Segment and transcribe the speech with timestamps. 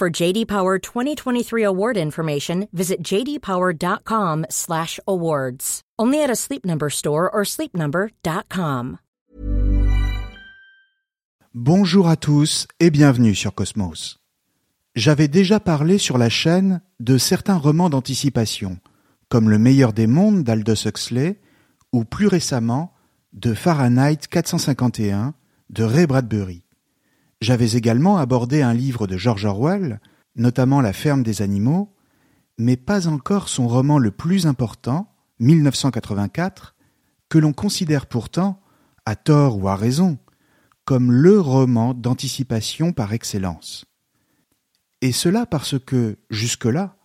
[0.00, 5.82] For JD Power 2023 award information, visit jdpower.com/awards.
[5.98, 8.96] Only at a Sleep Number store or sleepnumber.com.
[11.52, 14.20] Bonjour à tous et bienvenue sur Cosmos.
[14.94, 18.78] J'avais déjà parlé sur la chaîne de certains romans d'anticipation,
[19.28, 21.38] comme Le meilleur des mondes d'Aldous Huxley,
[21.92, 22.94] ou plus récemment
[23.34, 25.34] de Fahrenheit 451
[25.68, 26.62] de Ray Bradbury.
[27.40, 30.00] J'avais également abordé un livre de George Orwell,
[30.36, 31.94] notamment La ferme des animaux,
[32.58, 36.74] mais pas encore son roman le plus important, 1984,
[37.30, 38.60] que l'on considère pourtant,
[39.06, 40.18] à tort ou à raison,
[40.84, 43.86] comme le roman d'anticipation par excellence.
[45.00, 46.96] Et cela parce que, jusque-là,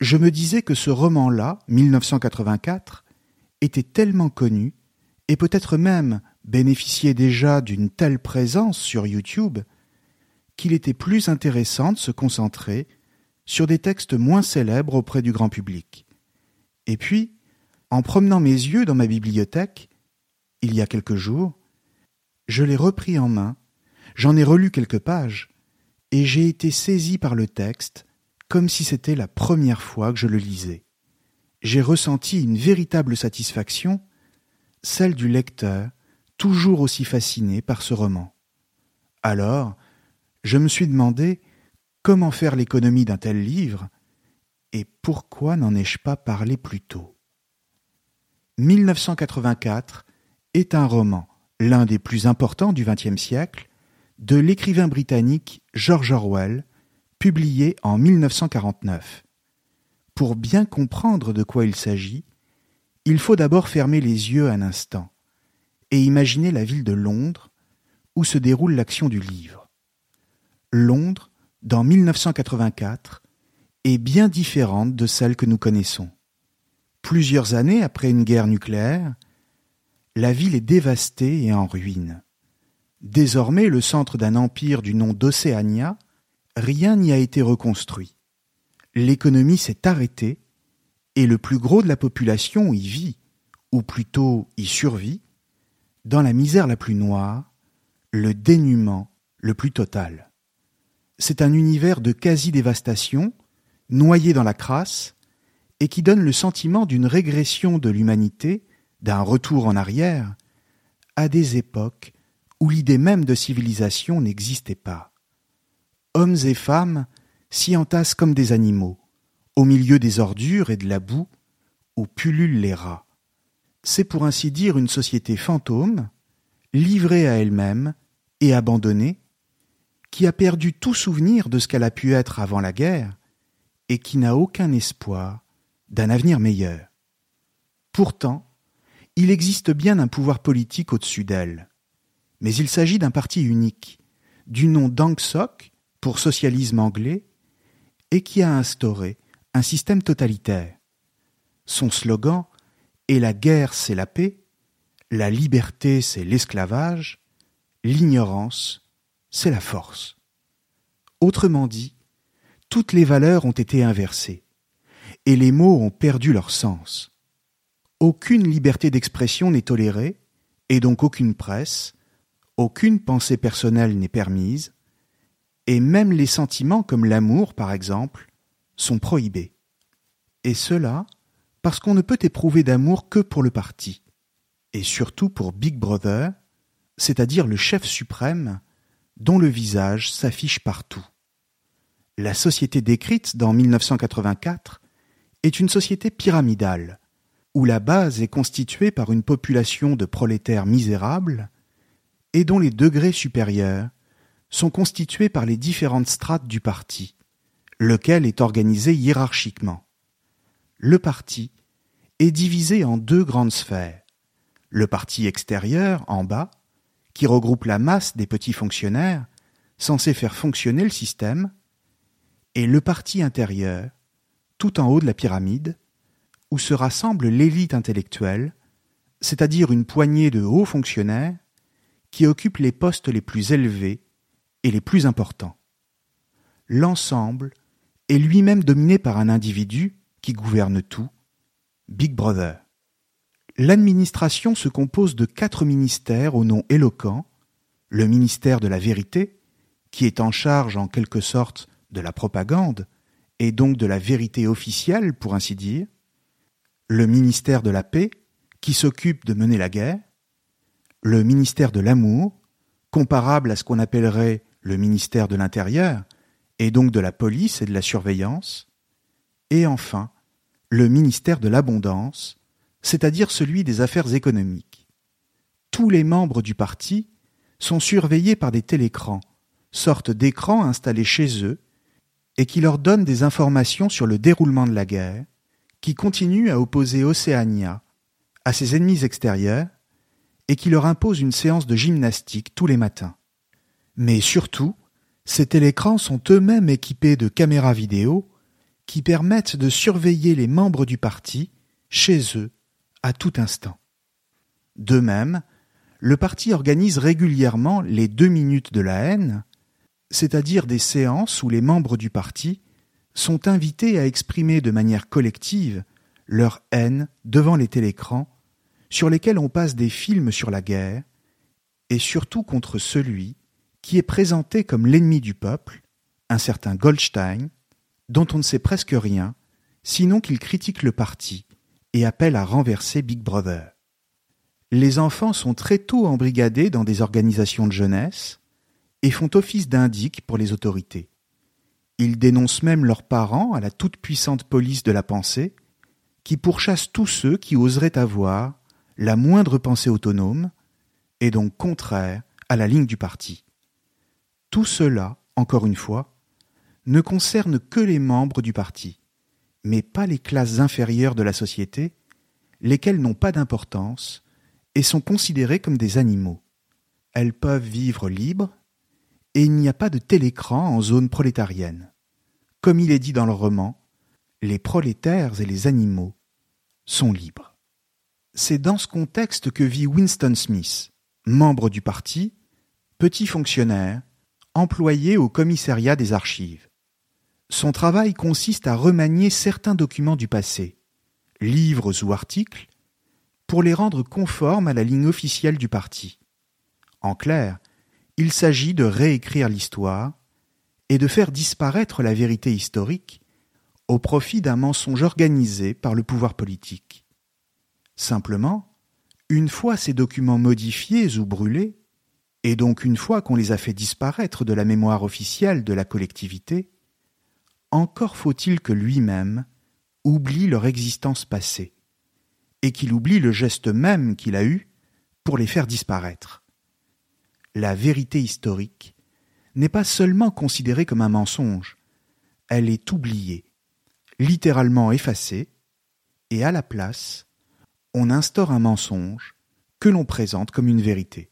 [0.00, 3.04] je me disais que ce roman-là, 1984,
[3.62, 4.74] était tellement connu,
[5.28, 9.58] et peut-être même bénéficiait déjà d'une telle présence sur YouTube,
[10.56, 12.86] qu'il était plus intéressant de se concentrer
[13.46, 16.06] sur des textes moins célèbres auprès du grand public.
[16.86, 17.34] Et puis,
[17.90, 19.88] en promenant mes yeux dans ma bibliothèque,
[20.62, 21.58] il y a quelques jours,
[22.46, 23.56] je l'ai repris en main,
[24.14, 25.50] j'en ai relu quelques pages,
[26.10, 28.06] et j'ai été saisi par le texte
[28.48, 30.82] comme si c'était la première fois que je le lisais.
[31.62, 34.00] J'ai ressenti une véritable satisfaction,
[34.82, 35.90] celle du lecteur,
[36.40, 38.34] toujours aussi fasciné par ce roman.
[39.22, 39.76] Alors,
[40.42, 41.42] je me suis demandé
[42.00, 43.90] comment faire l'économie d'un tel livre,
[44.72, 47.14] et pourquoi n'en ai-je pas parlé plus tôt
[48.56, 50.06] 1984
[50.54, 51.28] est un roman,
[51.60, 53.68] l'un des plus importants du XXe siècle,
[54.18, 56.64] de l'écrivain britannique George Orwell,
[57.18, 59.24] publié en 1949.
[60.14, 62.24] Pour bien comprendre de quoi il s'agit,
[63.04, 65.10] il faut d'abord fermer les yeux un instant
[65.90, 67.50] et imaginer la ville de Londres
[68.16, 69.68] où se déroule l'action du livre.
[70.72, 71.30] Londres,
[71.62, 73.22] dans 1984,
[73.84, 76.10] est bien différente de celle que nous connaissons.
[77.02, 79.14] Plusieurs années après une guerre nucléaire,
[80.16, 82.22] la ville est dévastée et en ruine.
[83.00, 85.98] Désormais le centre d'un empire du nom d'Océania,
[86.56, 88.16] rien n'y a été reconstruit.
[88.94, 90.38] L'économie s'est arrêtée
[91.16, 93.18] et le plus gros de la population y vit,
[93.72, 95.22] ou plutôt y survit,
[96.10, 97.52] dans la misère la plus noire,
[98.10, 100.32] le dénuement le plus total.
[101.18, 103.32] C'est un univers de quasi-dévastation,
[103.90, 105.14] noyé dans la crasse,
[105.78, 108.66] et qui donne le sentiment d'une régression de l'humanité,
[109.02, 110.34] d'un retour en arrière,
[111.14, 112.12] à des époques
[112.58, 115.12] où l'idée même de civilisation n'existait pas.
[116.14, 117.06] Hommes et femmes
[117.50, 118.98] s'y entassent comme des animaux,
[119.54, 121.28] au milieu des ordures et de la boue,
[121.96, 123.06] où pullulent les rats.
[123.82, 126.08] C'est pour ainsi dire une société fantôme,
[126.72, 127.94] livrée à elle-même
[128.40, 129.20] et abandonnée,
[130.10, 133.16] qui a perdu tout souvenir de ce qu'elle a pu être avant la guerre,
[133.88, 135.44] et qui n'a aucun espoir
[135.88, 136.86] d'un avenir meilleur.
[137.92, 138.46] Pourtant,
[139.16, 141.70] il existe bien un pouvoir politique au-dessus d'elle
[142.40, 144.00] mais il s'agit d'un parti unique,
[144.46, 147.24] du nom Dang Sok pour socialisme anglais,
[148.10, 149.18] et qui a instauré
[149.54, 150.74] un système totalitaire.
[151.66, 152.44] Son slogan
[153.10, 154.38] est la guerre c'est la paix,
[155.10, 157.18] la liberté c'est l'esclavage,
[157.82, 158.88] l'ignorance
[159.30, 160.16] c'est la force.
[161.20, 161.96] Autrement dit,
[162.68, 164.44] toutes les valeurs ont été inversées,
[165.26, 167.12] et les mots ont perdu leur sens.
[167.98, 170.20] Aucune liberté d'expression n'est tolérée,
[170.68, 171.94] et donc aucune presse,
[172.56, 174.72] aucune pensée personnelle n'est permise,
[175.66, 178.30] et même les sentiments comme l'amour, par exemple,
[178.76, 179.52] sont prohibés.
[180.44, 181.06] Et cela
[181.62, 184.02] parce qu'on ne peut éprouver d'amour que pour le parti,
[184.72, 186.32] et surtout pour Big Brother,
[186.96, 188.60] c'est-à-dire le chef suprême
[189.16, 191.04] dont le visage s'affiche partout.
[192.18, 194.80] La société décrite dans 1984
[195.42, 197.00] est une société pyramidale,
[197.54, 201.50] où la base est constituée par une population de prolétaires misérables
[202.32, 203.88] et dont les degrés supérieurs
[204.50, 207.16] sont constitués par les différentes strates du parti,
[207.78, 209.84] lequel est organisé hiérarchiquement.
[210.82, 211.50] Le parti
[212.20, 214.00] est divisé en deux grandes sphères.
[214.70, 216.50] Le parti extérieur, en bas,
[217.12, 219.26] qui regroupe la masse des petits fonctionnaires,
[219.76, 221.52] censés faire fonctionner le système,
[222.54, 223.90] et le parti intérieur,
[224.56, 225.76] tout en haut de la pyramide,
[226.50, 228.54] où se rassemble l'élite intellectuelle,
[229.20, 231.36] c'est-à-dire une poignée de hauts fonctionnaires
[232.10, 234.02] qui occupent les postes les plus élevés
[234.62, 235.58] et les plus importants.
[236.68, 237.52] L'ensemble
[238.08, 241.08] est lui-même dominé par un individu qui gouverne tout,
[241.88, 242.64] Big Brother.
[243.56, 247.26] L'administration se compose de quatre ministères au nom éloquent,
[247.88, 249.40] le ministère de la vérité,
[249.90, 252.86] qui est en charge en quelque sorte de la propagande,
[253.38, 255.86] et donc de la vérité officielle, pour ainsi dire,
[256.88, 258.10] le ministère de la paix,
[258.60, 259.98] qui s'occupe de mener la guerre,
[261.02, 262.38] le ministère de l'amour,
[262.90, 266.04] comparable à ce qu'on appellerait le ministère de l'Intérieur,
[266.58, 268.69] et donc de la police et de la surveillance,
[269.50, 270.10] et enfin
[270.70, 272.38] le ministère de l'Abondance,
[272.82, 274.86] c'est-à-dire celui des affaires économiques.
[275.70, 277.08] Tous les membres du parti
[277.58, 279.20] sont surveillés par des télécrans,
[279.72, 281.60] sortes d'écrans installés chez eux,
[282.38, 285.24] et qui leur donnent des informations sur le déroulement de la guerre,
[285.80, 287.82] qui continue à opposer Océania
[288.44, 289.66] à ses ennemis extérieurs,
[290.48, 293.14] et qui leur impose une séance de gymnastique tous les matins.
[293.96, 294.74] Mais surtout,
[295.24, 298.29] ces télécrans sont eux-mêmes équipés de caméras vidéo
[298.90, 301.52] qui permettent de surveiller les membres du parti
[301.90, 302.50] chez eux
[303.04, 303.78] à tout instant.
[304.74, 305.42] De même,
[306.00, 309.44] le parti organise régulièrement les deux minutes de la haine,
[310.10, 312.62] c'est-à-dire des séances où les membres du parti
[313.14, 315.84] sont invités à exprimer de manière collective
[316.26, 318.28] leur haine devant les télécrans
[318.88, 321.04] sur lesquels on passe des films sur la guerre,
[321.90, 323.36] et surtout contre celui
[323.82, 325.80] qui est présenté comme l'ennemi du peuple,
[326.28, 327.50] un certain Goldstein,
[328.10, 329.34] dont on ne sait presque rien,
[329.82, 331.46] sinon qu'il critique le parti
[331.92, 333.70] et appelle à renverser Big Brother.
[334.72, 338.40] Les enfants sont très tôt embrigadés dans des organisations de jeunesse
[339.02, 341.08] et font office d'indic pour les autorités.
[341.98, 345.54] Ils dénoncent même leurs parents à la toute-puissante police de la pensée,
[346.24, 348.54] qui pourchasse tous ceux qui oseraient avoir
[348.96, 350.50] la moindre pensée autonome,
[351.20, 353.44] et donc contraire à la ligne du parti.
[354.50, 356.09] Tout cela, encore une fois,
[356.86, 359.00] ne concerne que les membres du parti,
[359.64, 361.94] mais pas les classes inférieures de la société,
[362.60, 364.22] lesquelles n'ont pas d'importance
[364.74, 366.42] et sont considérées comme des animaux.
[367.12, 368.50] Elles peuvent vivre libres,
[369.34, 371.92] et il n'y a pas de télécran en zone prolétarienne.
[372.60, 373.80] Comme il est dit dans le roman,
[374.42, 376.14] les prolétaires et les animaux
[376.84, 377.56] sont libres.
[378.34, 380.92] C'est dans ce contexte que vit Winston Smith,
[381.26, 382.34] membre du parti,
[382.98, 384.02] petit fonctionnaire,
[384.54, 386.69] employé au commissariat des archives.
[387.50, 390.78] Son travail consiste à remanier certains documents du passé,
[391.40, 392.68] livres ou articles,
[393.48, 396.20] pour les rendre conformes à la ligne officielle du parti.
[397.00, 397.58] En clair,
[398.16, 400.12] il s'agit de réécrire l'histoire
[400.88, 403.20] et de faire disparaître la vérité historique
[403.88, 407.04] au profit d'un mensonge organisé par le pouvoir politique.
[407.96, 408.76] Simplement,
[409.28, 411.76] une fois ces documents modifiés ou brûlés,
[412.44, 415.84] et donc une fois qu'on les a fait disparaître de la mémoire officielle de la
[415.84, 416.70] collectivité,
[417.70, 419.44] encore faut-il que lui-même
[420.04, 421.74] oublie leur existence passée,
[422.62, 424.68] et qu'il oublie le geste même qu'il a eu
[425.24, 426.42] pour les faire disparaître.
[427.54, 428.94] La vérité historique
[429.54, 431.78] n'est pas seulement considérée comme un mensonge,
[432.48, 433.44] elle est oubliée,
[434.18, 435.48] littéralement effacée,
[436.30, 437.26] et à la place,
[437.94, 439.34] on instaure un mensonge
[439.80, 441.30] que l'on présente comme une vérité.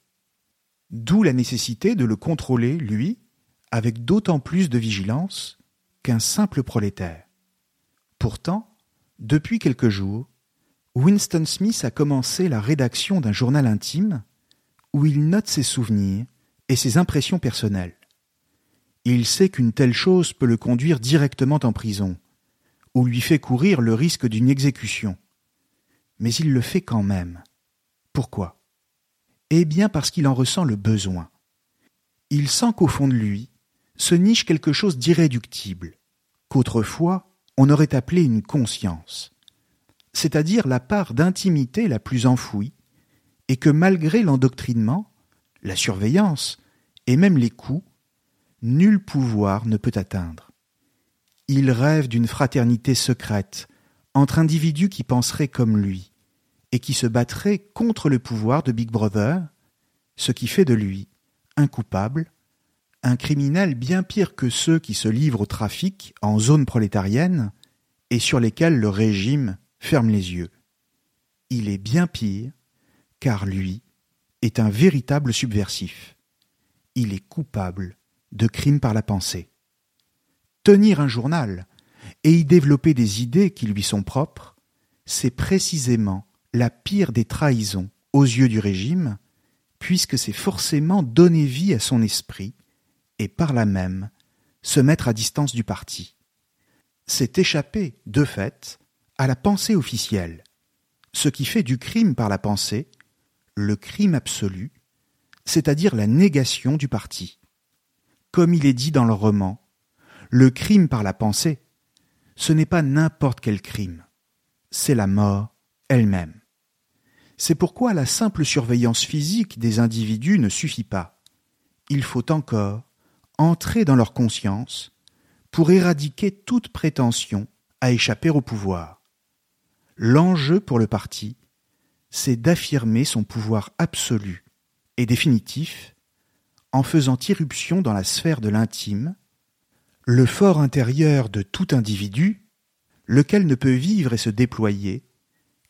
[0.90, 3.18] D'où la nécessité de le contrôler, lui,
[3.70, 5.57] avec d'autant plus de vigilance
[6.02, 7.24] qu'un simple prolétaire.
[8.18, 8.76] Pourtant,
[9.18, 10.28] depuis quelques jours,
[10.94, 14.22] Winston Smith a commencé la rédaction d'un journal intime
[14.92, 16.26] où il note ses souvenirs
[16.68, 17.96] et ses impressions personnelles.
[19.04, 22.16] Il sait qu'une telle chose peut le conduire directement en prison,
[22.94, 25.16] ou lui fait courir le risque d'une exécution.
[26.18, 27.42] Mais il le fait quand même.
[28.12, 28.60] Pourquoi?
[29.50, 31.30] Eh bien parce qu'il en ressent le besoin.
[32.30, 33.50] Il sent qu'au fond de lui,
[33.98, 35.98] se niche quelque chose d'irréductible,
[36.48, 39.32] qu'autrefois on aurait appelé une conscience,
[40.12, 42.72] c'est-à-dire la part d'intimité la plus enfouie,
[43.48, 45.10] et que malgré l'endoctrinement,
[45.62, 46.58] la surveillance
[47.06, 47.84] et même les coups,
[48.62, 50.50] nul pouvoir ne peut atteindre.
[51.48, 53.68] Il rêve d'une fraternité secrète
[54.14, 56.12] entre individus qui penseraient comme lui
[56.72, 59.42] et qui se battraient contre le pouvoir de Big Brother,
[60.16, 61.08] ce qui fait de lui
[61.56, 62.30] un coupable,
[63.02, 67.52] un criminel bien pire que ceux qui se livrent au trafic en zone prolétarienne
[68.10, 70.50] et sur lesquels le régime ferme les yeux.
[71.50, 72.52] Il est bien pire,
[73.20, 73.82] car lui
[74.42, 76.16] est un véritable subversif.
[76.94, 77.96] Il est coupable
[78.32, 79.50] de crimes par la pensée.
[80.64, 81.66] Tenir un journal
[82.24, 84.56] et y développer des idées qui lui sont propres,
[85.06, 89.18] c'est précisément la pire des trahisons aux yeux du régime,
[89.78, 92.54] puisque c'est forcément donner vie à son esprit
[93.18, 94.10] et par là même
[94.62, 96.16] se mettre à distance du parti.
[97.06, 98.78] C'est échapper, de fait,
[99.16, 100.44] à la pensée officielle,
[101.12, 102.90] ce qui fait du crime par la pensée
[103.54, 104.72] le crime absolu,
[105.44, 107.40] c'est-à-dire la négation du parti.
[108.30, 109.60] Comme il est dit dans le roman,
[110.30, 111.58] le crime par la pensée,
[112.36, 114.04] ce n'est pas n'importe quel crime,
[114.70, 115.56] c'est la mort
[115.88, 116.40] elle-même.
[117.36, 121.20] C'est pourquoi la simple surveillance physique des individus ne suffit pas.
[121.88, 122.87] Il faut encore
[123.38, 124.92] entrer dans leur conscience
[125.50, 127.46] pour éradiquer toute prétention
[127.80, 129.02] à échapper au pouvoir.
[129.96, 131.36] L'enjeu pour le parti,
[132.10, 134.44] c'est d'affirmer son pouvoir absolu
[134.96, 135.94] et définitif
[136.72, 139.14] en faisant irruption dans la sphère de l'intime,
[140.04, 142.46] le fort intérieur de tout individu,
[143.06, 145.04] lequel ne peut vivre et se déployer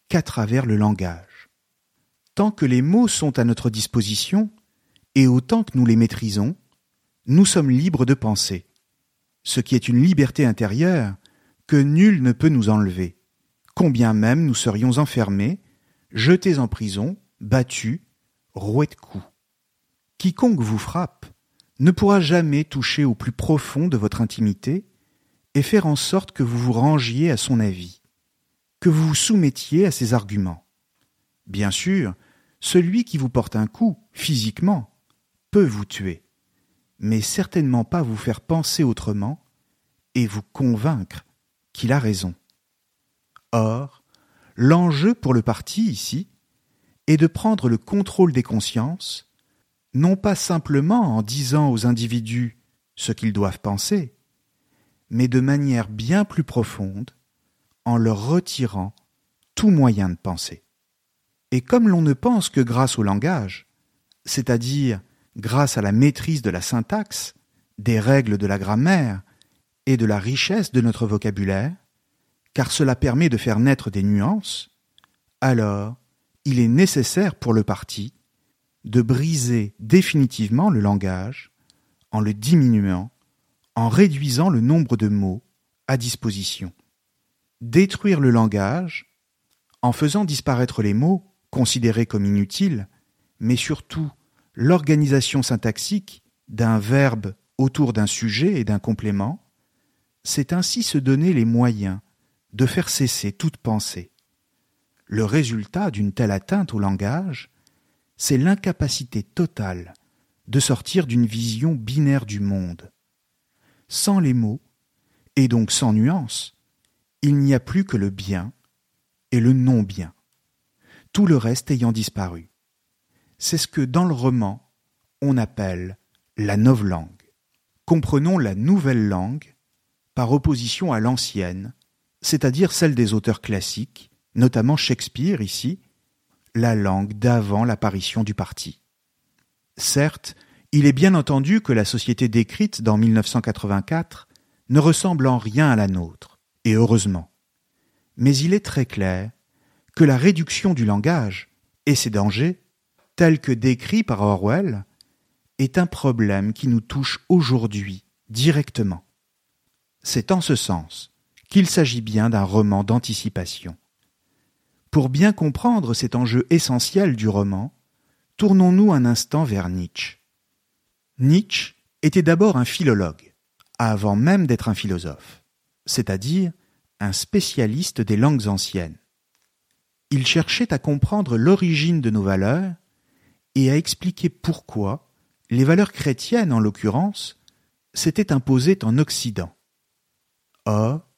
[0.08, 1.48] qu'à travers le langage.
[2.34, 4.50] Tant que les mots sont à notre disposition,
[5.14, 6.56] et autant que nous les maîtrisons,
[7.28, 8.64] nous sommes libres de penser,
[9.44, 11.14] ce qui est une liberté intérieure
[11.66, 13.18] que nul ne peut nous enlever,
[13.74, 15.60] combien même nous serions enfermés,
[16.10, 18.00] jetés en prison, battus,
[18.54, 19.24] roués de coups.
[20.16, 21.26] Quiconque vous frappe
[21.80, 24.86] ne pourra jamais toucher au plus profond de votre intimité
[25.54, 28.00] et faire en sorte que vous vous rangiez à son avis,
[28.80, 30.66] que vous vous soumettiez à ses arguments.
[31.46, 32.14] Bien sûr,
[32.60, 34.98] celui qui vous porte un coup, physiquement,
[35.50, 36.22] peut vous tuer,
[36.98, 39.42] mais certainement pas vous faire penser autrement
[40.14, 41.24] et vous convaincre
[41.72, 42.34] qu'il a raison.
[43.52, 44.02] Or,
[44.56, 46.28] l'enjeu pour le parti ici
[47.06, 49.30] est de prendre le contrôle des consciences,
[49.94, 52.58] non pas simplement en disant aux individus
[52.96, 54.14] ce qu'ils doivent penser,
[55.08, 57.12] mais de manière bien plus profonde,
[57.84, 58.94] en leur retirant
[59.54, 60.62] tout moyen de penser.
[61.50, 63.66] Et comme l'on ne pense que grâce au langage,
[64.26, 65.00] c'est-à-dire
[65.38, 67.34] grâce à la maîtrise de la syntaxe,
[67.78, 69.22] des règles de la grammaire
[69.86, 71.74] et de la richesse de notre vocabulaire,
[72.54, 74.70] car cela permet de faire naître des nuances,
[75.40, 75.96] alors
[76.44, 78.14] il est nécessaire pour le parti
[78.84, 81.52] de briser définitivement le langage
[82.10, 83.10] en le diminuant,
[83.74, 85.44] en réduisant le nombre de mots
[85.86, 86.72] à disposition.
[87.60, 89.14] Détruire le langage
[89.82, 92.88] en faisant disparaître les mots considérés comme inutiles,
[93.40, 94.10] mais surtout
[94.60, 99.40] l'organisation syntaxique d'un verbe autour d'un sujet et d'un complément,
[100.24, 102.00] c'est ainsi se donner les moyens
[102.54, 104.10] de faire cesser toute pensée.
[105.06, 107.52] Le résultat d'une telle atteinte au langage,
[108.16, 109.94] c'est l'incapacité totale
[110.48, 112.90] de sortir d'une vision binaire du monde.
[113.86, 114.60] Sans les mots,
[115.36, 116.56] et donc sans nuance,
[117.22, 118.52] il n'y a plus que le bien
[119.30, 120.14] et le non-bien,
[121.12, 122.47] tout le reste ayant disparu
[123.38, 124.68] c'est ce que dans le roman
[125.20, 125.96] on appelle
[126.36, 127.10] la langue.
[127.84, 129.54] Comprenons la nouvelle langue
[130.14, 131.74] par opposition à l'ancienne,
[132.20, 135.80] c'est-à-dire celle des auteurs classiques, notamment Shakespeare ici,
[136.54, 138.80] la langue d'avant l'apparition du parti.
[139.76, 140.36] Certes,
[140.72, 144.28] il est bien entendu que la société décrite dans 1984
[144.68, 147.32] ne ressemble en rien à la nôtre, et heureusement.
[148.16, 149.30] Mais il est très clair
[149.96, 151.48] que la réduction du langage
[151.86, 152.60] et ses dangers
[153.18, 154.84] tel que décrit par Orwell,
[155.58, 159.04] est un problème qui nous touche aujourd'hui directement.
[160.04, 161.10] C'est en ce sens
[161.50, 163.76] qu'il s'agit bien d'un roman d'anticipation.
[164.92, 167.74] Pour bien comprendre cet enjeu essentiel du roman,
[168.36, 170.18] tournons-nous un instant vers Nietzsche.
[171.18, 173.34] Nietzsche était d'abord un philologue,
[173.80, 175.42] avant même d'être un philosophe,
[175.86, 176.52] c'est-à-dire
[177.00, 179.00] un spécialiste des langues anciennes.
[180.12, 182.74] Il cherchait à comprendre l'origine de nos valeurs
[183.54, 185.10] et à expliquer pourquoi
[185.50, 187.40] les valeurs chrétiennes, en l'occurrence,
[187.94, 189.54] s'étaient imposées en Occident.
[190.64, 191.08] Or,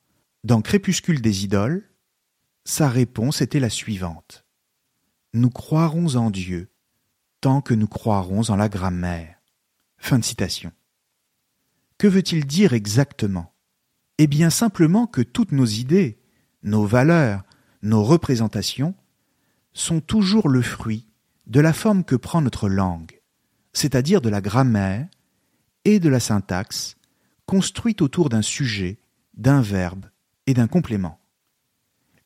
[0.44, 1.90] dans Crépuscule des idoles,
[2.64, 4.44] sa réponse était la suivante.
[5.34, 6.70] Nous croirons en Dieu
[7.40, 9.40] tant que nous croirons en la grammaire.
[11.98, 13.52] Que veut-il dire exactement?
[14.18, 16.22] Eh bien simplement que toutes nos idées,
[16.62, 17.42] nos valeurs,
[17.82, 18.94] nos représentations
[19.72, 21.09] sont toujours le fruit
[21.50, 23.20] de la forme que prend notre langue,
[23.72, 25.08] c'est-à-dire de la grammaire
[25.84, 26.96] et de la syntaxe
[27.44, 29.00] construite autour d'un sujet,
[29.34, 30.06] d'un verbe
[30.46, 31.18] et d'un complément.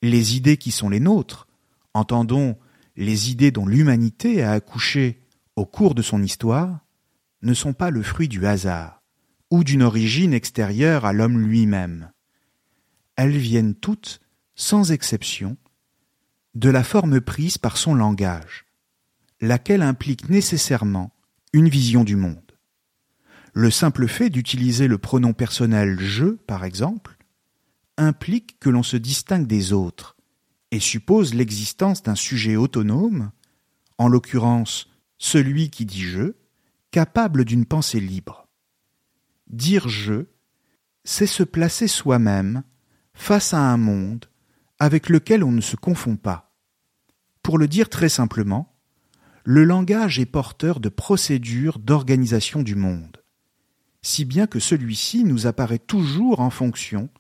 [0.03, 1.49] Les idées qui sont les nôtres,
[1.95, 2.59] entendons
[2.97, 5.23] les idées dont l'humanité a accouché
[5.57, 6.81] au cours de son histoire,
[7.41, 9.03] ne sont pas le fruit du hasard
[9.51, 12.13] ou d'une origine extérieure à l'homme lui-même.
[13.17, 14.21] Elles viennent toutes,
[14.55, 15.57] sans exception,
[16.55, 18.64] de la forme prise par son langage,
[19.45, 21.13] laquelle implique nécessairement
[21.53, 22.41] une vision du monde.
[23.53, 27.17] Le simple fait d'utiliser le pronom personnel je, par exemple,
[27.97, 30.17] implique que l'on se distingue des autres
[30.71, 33.31] et suppose l'existence d'un sujet autonome,
[33.99, 36.35] en l'occurrence celui qui dit je,
[36.91, 38.49] capable d'une pensée libre.
[39.47, 40.27] Dire je,
[41.05, 42.65] c'est se placer soi-même
[43.13, 44.25] face à un monde
[44.81, 46.57] avec lequel on ne se confond pas.
[47.43, 48.74] Pour le dire très simplement,
[49.45, 53.23] le langage est porteur de procédures d'organisation du monde,
[54.01, 57.11] si bien que celui-ci nous apparaît toujours en fonction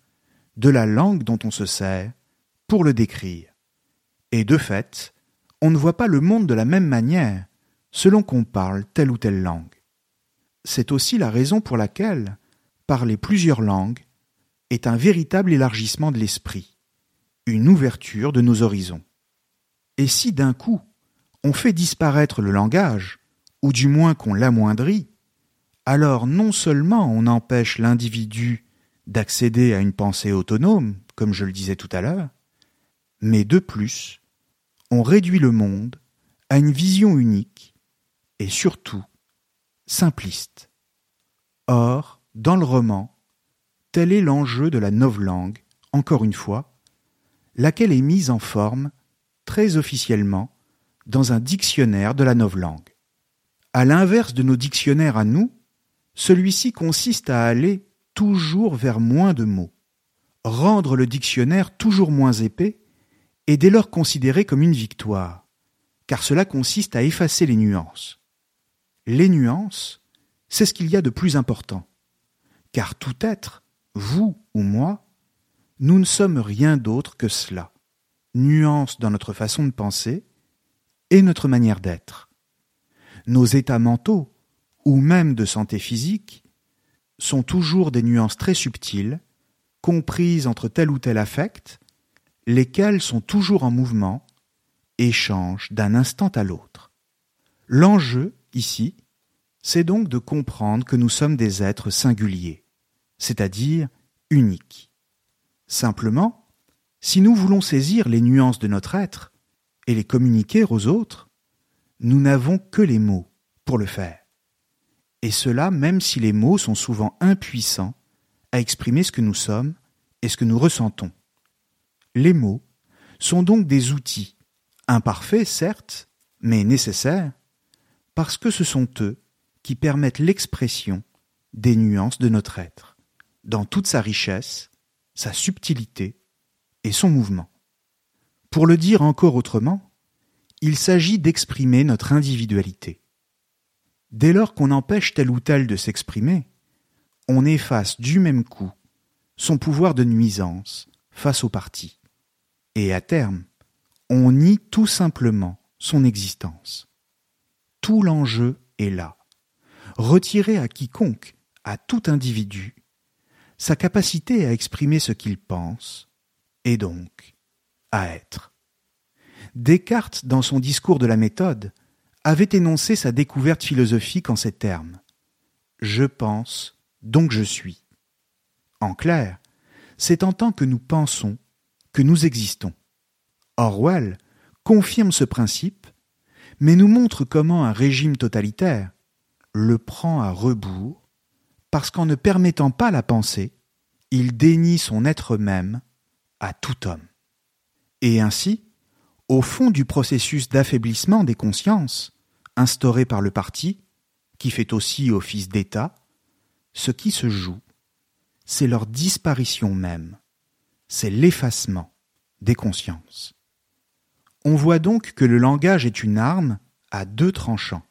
[0.56, 2.12] de la langue dont on se sert
[2.66, 3.52] pour le décrire.
[4.32, 5.12] Et de fait,
[5.60, 7.44] on ne voit pas le monde de la même manière
[7.90, 9.82] selon qu'on parle telle ou telle langue.
[10.64, 12.38] C'est aussi la raison pour laquelle
[12.86, 14.00] parler plusieurs langues
[14.70, 16.78] est un véritable élargissement de l'esprit,
[17.44, 19.02] une ouverture de nos horizons.
[19.98, 20.80] Et si d'un coup
[21.44, 23.20] on fait disparaître le langage,
[23.62, 25.08] ou du moins qu'on l'amoindrit,
[25.86, 28.64] alors non seulement on empêche l'individu
[29.06, 32.30] d'accéder à une pensée autonome, comme je le disais tout à l'heure,
[33.20, 34.22] mais de plus,
[34.90, 36.00] on réduit le monde
[36.48, 37.74] à une vision unique
[38.38, 39.04] et surtout
[39.86, 40.70] simpliste.
[41.66, 43.18] Or, dans le roman,
[43.92, 46.78] tel est l'enjeu de la novlangue, encore une fois,
[47.54, 48.90] laquelle est mise en forme,
[49.44, 50.53] très officiellement,
[51.06, 52.94] dans un dictionnaire de la novlangue.
[53.72, 55.52] À l'inverse de nos dictionnaires à nous,
[56.14, 59.72] celui-ci consiste à aller toujours vers moins de mots,
[60.44, 62.78] rendre le dictionnaire toujours moins épais
[63.46, 65.46] et dès lors considéré comme une victoire,
[66.06, 68.20] car cela consiste à effacer les nuances.
[69.06, 70.02] Les nuances,
[70.48, 71.86] c'est ce qu'il y a de plus important,
[72.72, 73.64] car tout être,
[73.94, 75.06] vous ou moi,
[75.80, 77.72] nous ne sommes rien d'autre que cela,
[78.34, 80.24] nuances dans notre façon de penser
[81.14, 82.28] et notre manière d'être.
[83.28, 84.34] Nos états mentaux,
[84.84, 86.42] ou même de santé physique,
[87.20, 89.20] sont toujours des nuances très subtiles,
[89.80, 91.78] comprises entre tel ou tel affect,
[92.48, 94.26] lesquelles sont toujours en mouvement
[94.98, 96.90] et changent d'un instant à l'autre.
[97.68, 98.96] L'enjeu, ici,
[99.62, 102.64] c'est donc de comprendre que nous sommes des êtres singuliers,
[103.18, 103.86] c'est-à-dire
[104.30, 104.90] uniques.
[105.68, 106.48] Simplement,
[107.00, 109.30] si nous voulons saisir les nuances de notre être
[109.86, 111.28] et les communiquer aux autres,
[112.00, 113.30] nous n'avons que les mots
[113.64, 114.18] pour le faire.
[115.22, 117.94] Et cela même si les mots sont souvent impuissants
[118.52, 119.74] à exprimer ce que nous sommes
[120.22, 121.10] et ce que nous ressentons.
[122.14, 122.62] Les mots
[123.18, 124.36] sont donc des outils,
[124.86, 126.08] imparfaits certes,
[126.40, 127.32] mais nécessaires,
[128.14, 129.20] parce que ce sont eux
[129.62, 131.02] qui permettent l'expression
[131.54, 132.96] des nuances de notre être,
[133.44, 134.70] dans toute sa richesse,
[135.14, 136.20] sa subtilité
[136.84, 137.50] et son mouvement.
[138.54, 139.90] Pour le dire encore autrement,
[140.60, 143.00] il s'agit d'exprimer notre individualité.
[144.12, 146.46] Dès lors qu'on empêche tel ou tel de s'exprimer,
[147.26, 148.70] on efface du même coup
[149.36, 151.98] son pouvoir de nuisance face au parti.
[152.76, 153.42] Et à terme,
[154.08, 156.86] on nie tout simplement son existence.
[157.80, 159.16] Tout l'enjeu est là.
[159.96, 162.76] Retirer à quiconque, à tout individu,
[163.58, 166.08] sa capacité à exprimer ce qu'il pense,
[166.64, 167.33] et donc
[168.02, 168.52] être.
[169.54, 171.72] Descartes, dans son discours de la méthode,
[172.24, 175.00] avait énoncé sa découverte philosophique en ces termes.
[175.80, 177.84] Je pense, donc je suis.
[178.80, 179.38] En clair,
[179.98, 181.38] c'est en tant que nous pensons
[181.92, 182.72] que nous existons.
[183.56, 184.18] Orwell
[184.64, 185.86] confirme ce principe,
[186.58, 188.90] mais nous montre comment un régime totalitaire
[189.52, 191.08] le prend à rebours,
[191.70, 193.52] parce qu'en ne permettant pas la pensée,
[194.10, 195.80] il dénie son être même
[196.40, 197.06] à tout homme.
[198.00, 198.64] Et ainsi,
[199.28, 202.12] au fond du processus d'affaiblissement des consciences,
[202.56, 203.80] instauré par le parti,
[204.38, 205.94] qui fait aussi office d'État,
[206.72, 207.60] ce qui se joue,
[208.44, 210.18] c'est leur disparition même,
[210.88, 211.94] c'est l'effacement
[212.40, 213.34] des consciences.
[214.44, 216.58] On voit donc que le langage est une arme
[216.90, 217.86] à deux tranchants,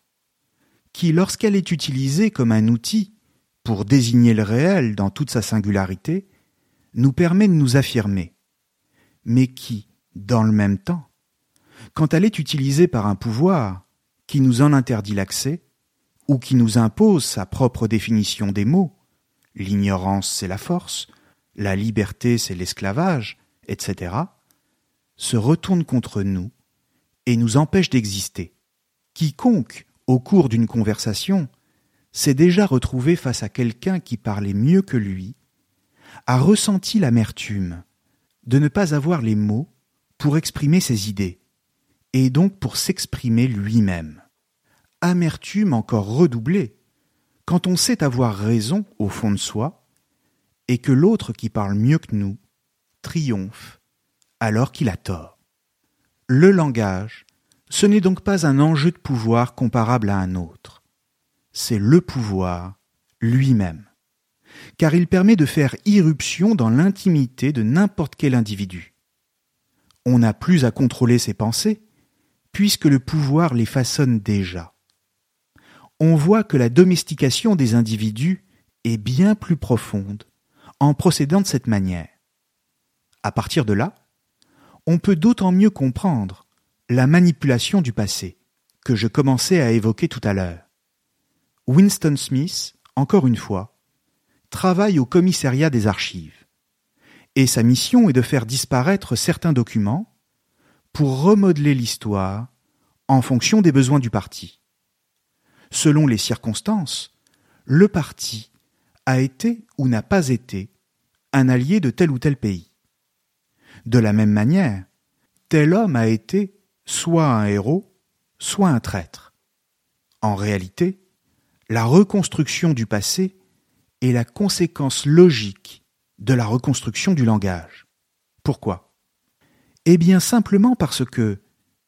[0.92, 3.16] qui, lorsqu'elle est utilisée comme un outil
[3.64, 6.28] pour désigner le réel dans toute sa singularité,
[6.94, 8.36] nous permet de nous affirmer,
[9.26, 11.10] mais qui, dans le même temps,
[11.94, 13.86] quand elle est utilisée par un pouvoir
[14.28, 15.64] qui nous en interdit l'accès,
[16.28, 18.98] ou qui nous impose sa propre définition des mots,
[19.56, 21.08] l'ignorance c'est la force,
[21.56, 24.16] la liberté c'est l'esclavage, etc.,
[25.16, 26.52] se retourne contre nous
[27.26, 28.56] et nous empêche d'exister.
[29.14, 31.48] Quiconque, au cours d'une conversation,
[32.12, 35.36] s'est déjà retrouvé face à quelqu'un qui parlait mieux que lui,
[36.26, 37.84] a ressenti l'amertume
[38.46, 39.73] de ne pas avoir les mots
[40.18, 41.42] pour exprimer ses idées,
[42.14, 44.22] et donc pour s'exprimer lui-même.
[45.02, 46.78] Amertume encore redoublée,
[47.46, 49.86] quand on sait avoir raison au fond de soi,
[50.68, 52.38] et que l'autre qui parle mieux que nous
[53.02, 53.82] triomphe
[54.40, 55.40] alors qu'il a tort.
[56.28, 57.26] Le langage,
[57.70, 60.84] ce n'est donc pas un enjeu de pouvoir comparable à un autre,
[61.52, 62.80] c'est le pouvoir
[63.20, 63.86] lui-même,
[64.78, 68.93] car il permet de faire irruption dans l'intimité de n'importe quel individu.
[70.06, 71.84] On n'a plus à contrôler ses pensées,
[72.52, 74.74] puisque le pouvoir les façonne déjà.
[76.00, 78.46] On voit que la domestication des individus
[78.84, 80.24] est bien plus profonde
[80.80, 82.10] en procédant de cette manière.
[83.24, 83.96] À partir de là,
[84.86, 86.46] on peut d'autant mieux comprendre
[86.90, 88.38] la manipulation du passé
[88.84, 90.60] que je commençais à évoquer tout à l'heure.
[91.68, 93.80] Winston Smith, encore une fois,
[94.50, 96.43] travaille au commissariat des archives,
[97.36, 100.14] et sa mission est de faire disparaître certains documents
[100.92, 102.48] pour remodeler l'histoire
[103.08, 104.62] en fonction des besoins du parti.
[105.72, 107.18] Selon les circonstances,
[107.66, 108.52] le parti
[109.06, 110.70] a été ou n'a pas été
[111.34, 112.70] un allié de tel ou tel pays.
[113.86, 114.86] De la même manière,
[115.50, 117.92] tel homme a été soit un héros,
[118.38, 119.34] soit un traître.
[120.22, 121.02] En réalité,
[121.70, 123.36] la reconstruction du passé
[124.02, 125.83] est la conséquence logique
[126.24, 127.86] de la reconstruction du langage.
[128.44, 128.94] Pourquoi?
[129.86, 131.42] Eh bien simplement parce que,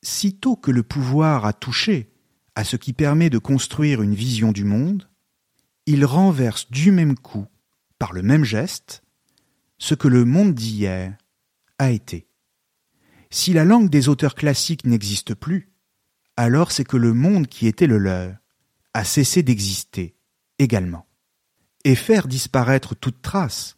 [0.03, 2.11] sitôt que le pouvoir a touché
[2.53, 5.09] à ce qui permet de construire une vision du monde,
[5.85, 7.47] il renverse du même coup,
[7.97, 9.03] par le même geste,
[9.77, 11.17] ce que le monde d'hier
[11.79, 12.27] a été.
[13.29, 15.71] Si la langue des auteurs classiques n'existe plus,
[16.35, 18.35] alors c'est que le monde qui était le leur
[18.93, 20.15] a cessé d'exister
[20.59, 21.07] également.
[21.85, 23.77] Et faire disparaître toute trace,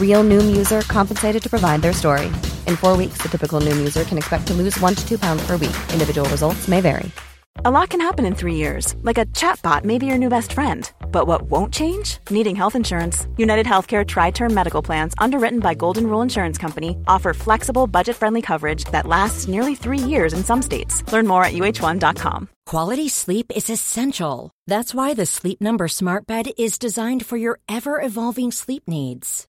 [0.00, 2.26] Real Noom user compensated to provide their story.
[2.66, 5.46] In four weeks, the typical Noom user can expect to lose one to two pounds
[5.46, 5.76] per week.
[5.92, 7.12] Individual results may vary.
[7.64, 10.52] A lot can happen in three years, like a chatbot may be your new best
[10.52, 10.88] friend.
[11.10, 12.18] But what won't change?
[12.30, 13.26] Needing health insurance.
[13.36, 18.14] United Healthcare Tri Term Medical Plans, underwritten by Golden Rule Insurance Company, offer flexible, budget
[18.14, 21.02] friendly coverage that lasts nearly three years in some states.
[21.12, 22.48] Learn more at uh1.com.
[22.66, 24.52] Quality sleep is essential.
[24.68, 29.48] That's why the Sleep Number Smart Bed is designed for your ever evolving sleep needs.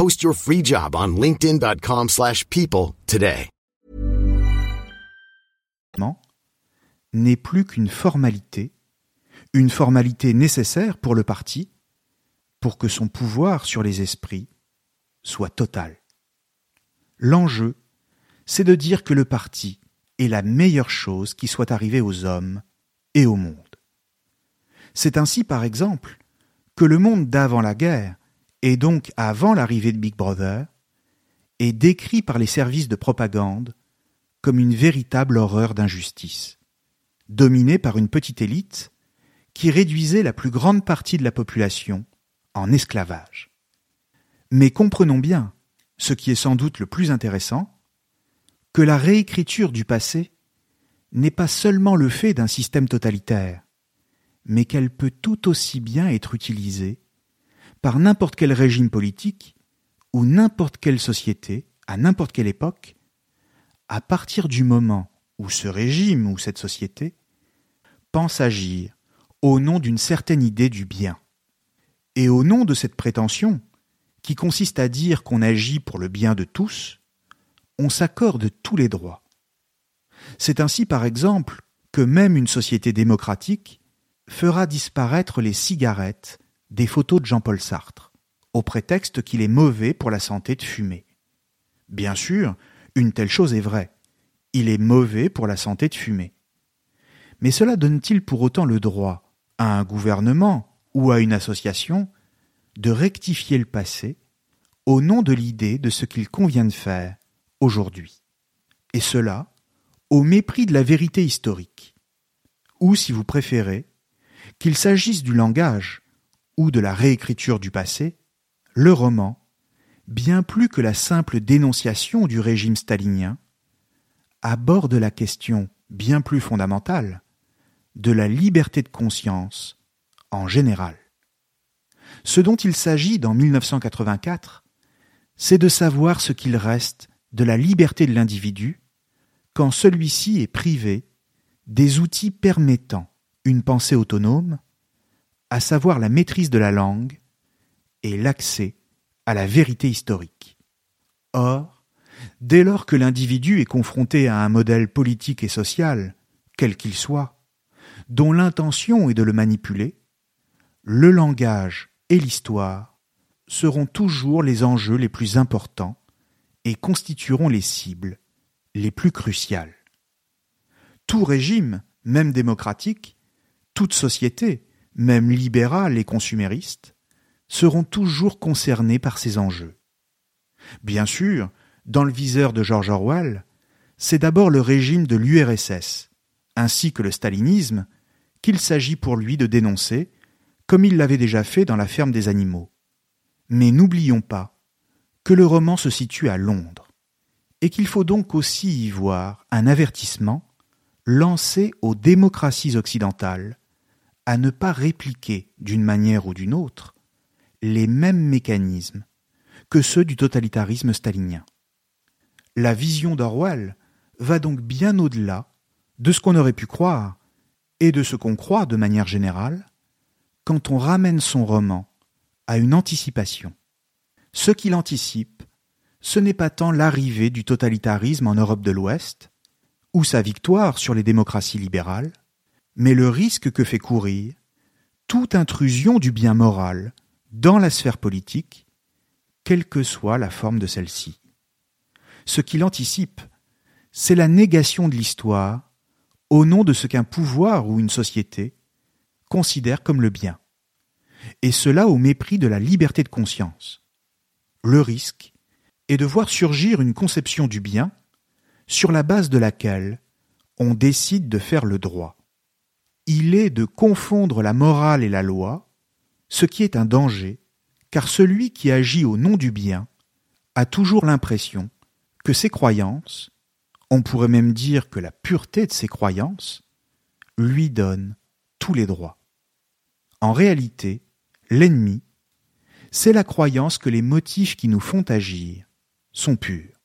[0.00, 3.50] Post your free job on linkedin.com/people slash people today.
[7.12, 8.72] n'est plus qu'une formalité,
[9.52, 11.68] une formalité nécessaire pour le parti,
[12.60, 14.48] pour que son pouvoir sur les esprits
[15.22, 15.98] soit total.
[17.18, 17.76] L'enjeu,
[18.46, 19.80] c'est de dire que le parti
[20.18, 22.62] est la meilleure chose qui soit arrivée aux hommes
[23.12, 23.76] et au monde.
[24.94, 26.16] C'est ainsi, par exemple,
[26.74, 28.16] que le monde d'avant la guerre,
[28.62, 30.66] et donc avant l'arrivée de Big Brother,
[31.58, 33.74] est décrit par les services de propagande
[34.40, 36.58] comme une véritable horreur d'injustice,
[37.28, 38.92] dominée par une petite élite
[39.52, 42.06] qui réduisait la plus grande partie de la population
[42.54, 43.50] en esclavage.
[44.50, 45.52] Mais comprenons bien,
[45.98, 47.78] ce qui est sans doute le plus intéressant,
[48.72, 50.32] que la réécriture du passé
[51.12, 53.62] n'est pas seulement le fait d'un système totalitaire,
[54.46, 57.00] mais qu'elle peut tout aussi bien être utilisée
[57.82, 59.54] par n'importe quel régime politique
[60.12, 62.96] ou n'importe quelle société, à n'importe quelle époque,
[63.88, 67.14] à partir du moment où ce régime ou cette société
[68.12, 68.96] pense agir
[69.42, 71.18] au nom d'une certaine idée du bien.
[72.16, 73.60] Et au nom de cette prétention,
[74.22, 77.00] qui consiste à dire qu'on agit pour le bien de tous,
[77.78, 79.22] on s'accorde tous les droits.
[80.38, 81.62] C'est ainsi, par exemple,
[81.92, 83.80] que même une société démocratique
[84.28, 86.38] fera disparaître les cigarettes
[86.70, 88.12] des photos de Jean-Paul Sartre,
[88.52, 91.06] au prétexte qu'il est mauvais pour la santé de fumer.
[91.88, 92.56] Bien sûr,
[92.94, 93.90] une telle chose est vraie.
[94.52, 96.34] Il est mauvais pour la santé de fumer.
[97.40, 102.08] Mais cela donne-t-il pour autant le droit à un gouvernement ou à une association
[102.78, 104.18] de rectifier le passé
[104.86, 107.16] au nom de l'idée de ce qu'il convient de faire
[107.60, 108.22] aujourd'hui?
[108.92, 109.52] Et cela
[110.10, 111.94] au mépris de la vérité historique.
[112.80, 113.86] Ou, si vous préférez,
[114.58, 115.99] qu'il s'agisse du langage
[116.60, 118.18] ou de la réécriture du passé,
[118.74, 119.48] le roman,
[120.06, 123.38] bien plus que la simple dénonciation du régime stalinien,
[124.42, 127.22] aborde la question bien plus fondamentale
[127.96, 129.78] de la liberté de conscience
[130.30, 130.98] en général.
[132.24, 134.62] Ce dont il s'agit dans 1984,
[135.36, 138.82] c'est de savoir ce qu'il reste de la liberté de l'individu
[139.54, 141.08] quand celui-ci est privé
[141.66, 143.10] des outils permettant
[143.46, 144.58] une pensée autonome,
[145.50, 147.20] à savoir la maîtrise de la langue
[148.02, 148.76] et l'accès
[149.26, 150.56] à la vérité historique.
[151.32, 151.84] Or,
[152.40, 156.14] dès lors que l'individu est confronté à un modèle politique et social,
[156.56, 157.40] quel qu'il soit,
[158.08, 159.98] dont l'intention est de le manipuler,
[160.82, 162.98] le langage et l'histoire
[163.46, 165.96] seront toujours les enjeux les plus importants
[166.64, 168.18] et constitueront les cibles
[168.74, 169.74] les plus cruciales.
[171.06, 173.16] Tout régime, même démocratique,
[173.74, 176.94] toute société, même libérale et consumériste,
[177.48, 179.76] seront toujours concernés par ces enjeux.
[180.82, 181.50] Bien sûr,
[181.86, 183.44] dans le viseur de George Orwell,
[183.96, 186.10] c'est d'abord le régime de l'URSS,
[186.56, 187.86] ainsi que le stalinisme,
[188.42, 190.10] qu'il s'agit pour lui de dénoncer
[190.66, 192.70] comme il l'avait déjà fait dans La ferme des animaux.
[193.48, 194.56] Mais n'oublions pas
[195.24, 196.86] que le roman se situe à Londres,
[197.60, 200.48] et qu'il faut donc aussi y voir un avertissement
[201.04, 203.58] lancé aux démocraties occidentales
[204.26, 206.94] à ne pas répliquer d'une manière ou d'une autre
[207.62, 209.04] les mêmes mécanismes
[209.68, 211.44] que ceux du totalitarisme stalinien.
[212.56, 213.76] La vision d'Orwell
[214.18, 215.52] va donc bien au-delà
[215.98, 217.18] de ce qu'on aurait pu croire
[217.78, 219.66] et de ce qu'on croit de manière générale
[220.44, 221.88] quand on ramène son roman
[222.46, 223.52] à une anticipation.
[224.32, 225.42] Ce qu'il anticipe,
[226.00, 229.30] ce n'est pas tant l'arrivée du totalitarisme en Europe de l'Ouest,
[229.92, 232.12] ou sa victoire sur les démocraties libérales,
[232.80, 234.32] mais le risque que fait courir
[235.06, 236.94] toute intrusion du bien moral
[237.30, 238.66] dans la sphère politique,
[239.44, 241.20] quelle que soit la forme de celle-ci.
[242.24, 243.20] Ce qu'il anticipe,
[243.92, 245.70] c'est la négation de l'histoire
[246.30, 248.54] au nom de ce qu'un pouvoir ou une société
[249.28, 250.38] considère comme le bien,
[251.42, 253.84] et cela au mépris de la liberté de conscience.
[254.64, 255.34] Le risque
[255.88, 257.92] est de voir surgir une conception du bien
[258.66, 260.00] sur la base de laquelle
[260.58, 262.16] on décide de faire le droit.
[263.12, 265.68] Il est de confondre la morale et la loi,
[266.28, 267.40] ce qui est un danger,
[267.90, 269.88] car celui qui agit au nom du bien
[270.54, 271.70] a toujours l'impression
[272.24, 273.32] que ses croyances,
[273.90, 276.62] on pourrait même dire que la pureté de ses croyances,
[277.36, 278.14] lui donne
[278.60, 279.18] tous les droits.
[280.20, 281.02] En réalité,
[281.50, 282.04] l'ennemi,
[282.92, 285.66] c'est la croyance que les motifs qui nous font agir
[286.12, 286.78] sont purs.